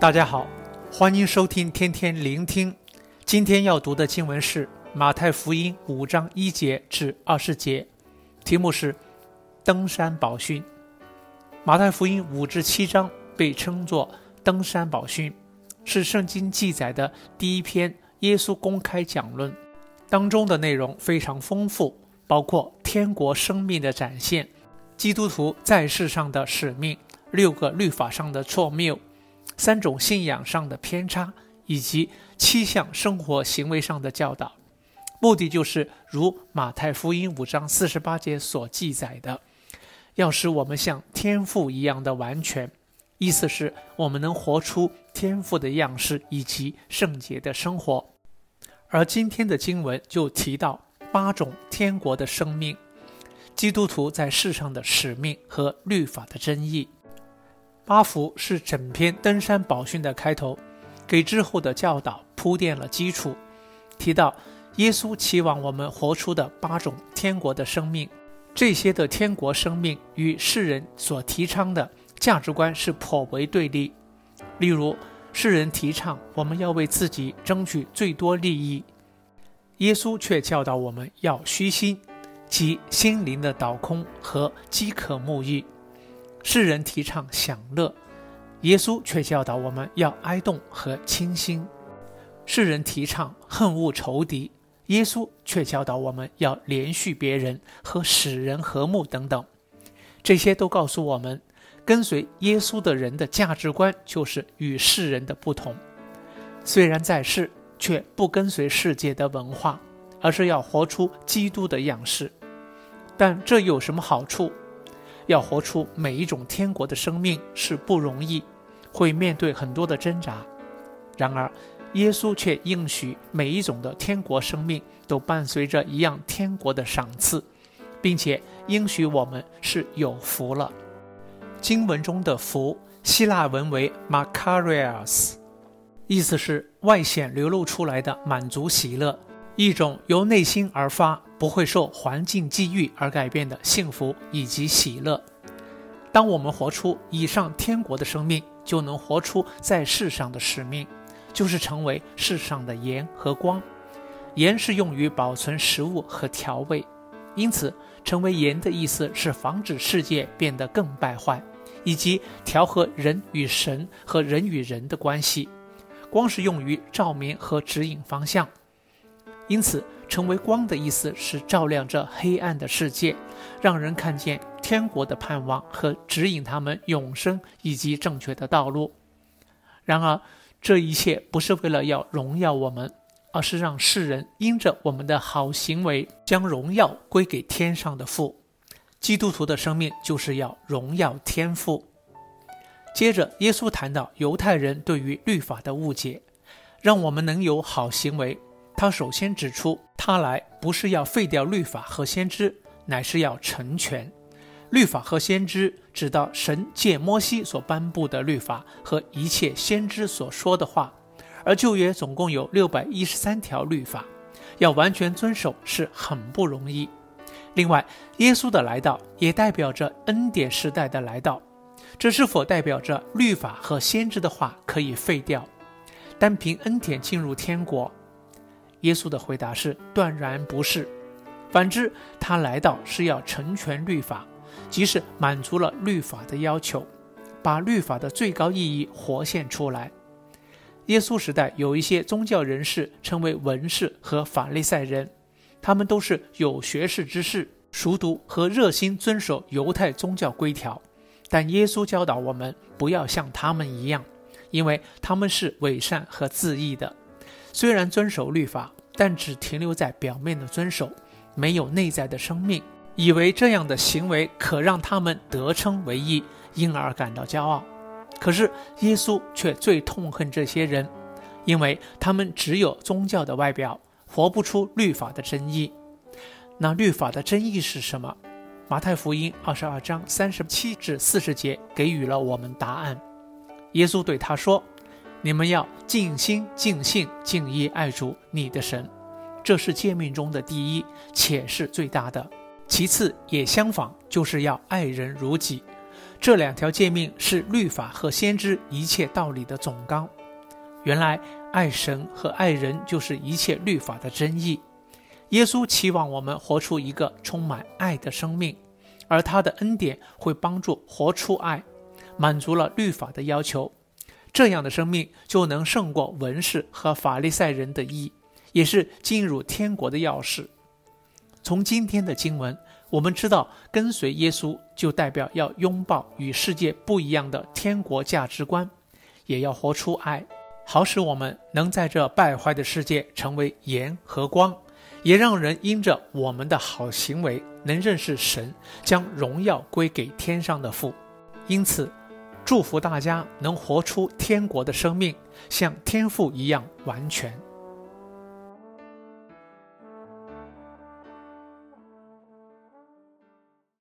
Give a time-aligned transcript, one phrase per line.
[0.00, 0.46] 大家好，
[0.92, 2.74] 欢迎收听天天聆听。
[3.24, 7.86] 今天要读的经文是马太福音五章一节至二十节，
[8.44, 8.94] 题目是
[9.62, 10.62] 登山宝训。
[11.62, 14.10] 马太福音五至七章被称作
[14.42, 15.32] 登山宝训，
[15.84, 19.54] 是圣经记载的第一篇耶稣公开讲论，
[20.10, 24.46] 当中的内容非常丰富，包括天国生命的展现、
[24.98, 26.98] 基督徒在世上的使命、
[27.30, 28.98] 六个律法上的错谬。
[29.56, 31.32] 三种信仰上的偏差，
[31.66, 34.52] 以及七项生活行为上的教导，
[35.20, 39.40] 目的就是如马太福音五章四十八节所记载的，
[40.16, 42.70] 要使我们像天父一样的完全，
[43.18, 48.12] 意思是我们能活出天父的样式以及圣洁的生活。
[48.88, 52.76] 而今天的经文就提到八种天国的生命，
[53.56, 56.88] 基督徒在世上的使命和律法的真义。
[57.86, 60.58] 八福是整篇登山宝训的开头，
[61.06, 63.36] 给之后的教导铺垫了基础。
[63.98, 64.34] 提到
[64.76, 68.08] 耶稣期望我们活出的八种天国的生命，
[68.54, 73.92] 这些的天国生命与世人所提倡的价值观是颇为对立。
[74.58, 74.96] 例如，
[75.34, 78.82] 世人提倡我们要为自己争取最多利益，
[79.78, 82.00] 耶稣却教导我们要虚心，
[82.48, 85.62] 即心灵的倒空和饥渴沐浴。
[86.46, 87.92] 世人提倡享乐，
[88.60, 91.66] 耶稣却教导我们要哀动和清心；
[92.44, 94.52] 世人提倡恨恶仇敌，
[94.86, 99.42] 耶稣却教导我们要怜恤别人和使人和睦等等。
[100.22, 101.40] 这些都告诉我们，
[101.82, 105.74] 跟随耶稣的人的价值观就是与世人的不同。
[106.62, 109.80] 虽然在世，却不跟随世界的文化，
[110.20, 112.30] 而是要活出基督的样式。
[113.16, 114.52] 但这有什么好处？
[115.26, 118.42] 要活出每一种天国的生命是不容易，
[118.92, 120.38] 会面对很多的挣扎。
[121.16, 121.50] 然而，
[121.94, 127.42] 耶稣却应许每一种的天国生命都伴随着一样天国的赏赐，
[128.02, 130.70] 并且应许我们是有福了。
[131.60, 135.34] 经文中的“福”希腊文为 “makarios”，
[136.06, 139.18] 意思是外显流露出来的满足喜乐，
[139.56, 141.20] 一种由内心而发。
[141.44, 145.22] 不会受环境际遇而改变的幸福以及喜乐。
[146.10, 150.86] 当我们活出以上天国的生命，就能活出在世上的使命，
[151.34, 153.60] 就是成为世上的盐和光。
[154.36, 156.82] 盐是用于保存食物和调味，
[157.34, 157.70] 因此
[158.02, 161.42] 成为盐的意思是防止世界变得更败坏，
[161.84, 165.46] 以及调和人与神和人与人的关系。
[166.10, 168.48] 光是用于照明和指引方向，
[169.48, 169.84] 因此。
[170.06, 173.16] 成为光的意思是照亮这黑暗的世界，
[173.60, 178.94] 让人看见天国的盼望和指引他们永生以及正确的道路。
[179.82, 180.20] 然而，
[180.60, 182.92] 这一切不是为了要荣耀我们，
[183.32, 188.38] 而是让世人因着我们的好行为，将荣耀归给天上的父。
[189.00, 191.82] 基督徒的生命就是要荣耀天父。
[192.94, 196.22] 接着，耶稣谈到犹太人对于律法的误解，
[196.82, 198.38] 让我们能有好行为。
[198.76, 202.54] 他首先指出，他来不是要废掉律法和先知，
[202.86, 204.10] 乃是要成全。
[204.70, 210.92] 律法和先知指到神借摩西所颁布的律法和一切先知所说的话，
[211.44, 214.04] 而旧约总共有六百一十三条律法，
[214.58, 216.88] 要完全遵守是很不容易。
[217.54, 217.86] 另外，
[218.16, 221.40] 耶稣的来到也代表着恩典时代的来到，
[221.96, 225.46] 这是否代表着律法和先知的话可以废掉，
[226.18, 227.88] 单凭恩典进入天国？
[228.84, 230.86] 耶稣的回答是断然不是，
[231.50, 231.90] 反之，
[232.20, 234.26] 他来到是要成全律法，
[234.68, 236.86] 即是满足了律法的要求，
[237.42, 239.90] 把律法的最高意义活现出来。
[240.86, 245.08] 耶稣时代有一些宗教人士称为文士和法利赛人，
[245.62, 250.82] 他们都是有学识之士，熟读和热心遵守犹太宗教规条，
[251.30, 254.04] 但耶稣教导我们不要像他们一样，
[254.50, 256.94] 因为他们是伪善和自义的。
[257.54, 260.90] 虽然遵守律法，但只停留在表面的遵守，
[261.36, 262.60] 没有内在的生命，
[262.96, 266.24] 以为这样的行为可让他们得称为义，
[266.54, 267.62] 因而感到骄傲。
[268.18, 270.88] 可是耶稣却最痛恨这些人，
[271.44, 275.72] 因为他们只有宗教的外表，活不出律法的真意。
[276.58, 278.16] 那律法的真义是什么？
[278.66, 283.00] 马太福音二十二章三十七至四十节给予了我们答案。
[283.74, 284.60] 耶稣对他说。
[285.24, 288.86] 你们要尽心、尽性、尽意爱主你的神，
[289.42, 290.84] 这是诫命中的第一，
[291.14, 292.30] 且是最大的。
[292.68, 295.62] 其次也相仿，就是要爱人如己。
[296.20, 300.06] 这两条诫命是律法和先知一切道理的总纲。
[300.82, 301.18] 原来，
[301.54, 304.60] 爱神和爱人就是一切律法的真意。
[305.30, 308.54] 耶稣期望我们活出一个充满爱的生命，
[309.08, 311.64] 而他的恩典会帮助活出爱，
[312.18, 313.72] 满足了律法的要求。
[314.34, 318.12] 这样的生命就能胜过文士和法利赛人的意，
[318.50, 320.44] 也是进入天国的钥匙。
[321.44, 322.58] 从今天的经文，
[322.90, 328.68] 我们知道跟随耶稣就代表要拥抱与世界不一样的天国价值观，
[329.26, 330.26] 也要活出爱，
[330.66, 334.52] 好使我们能在这败坏的世界成为盐和光。
[335.04, 338.52] 也让人因着我们的好行为能认识神，
[338.82, 340.92] 将荣耀归给天上的父。
[341.46, 341.88] 因此，
[342.44, 345.14] 祝福大家能活出天国的生命，
[345.48, 347.32] 像天父一样完全。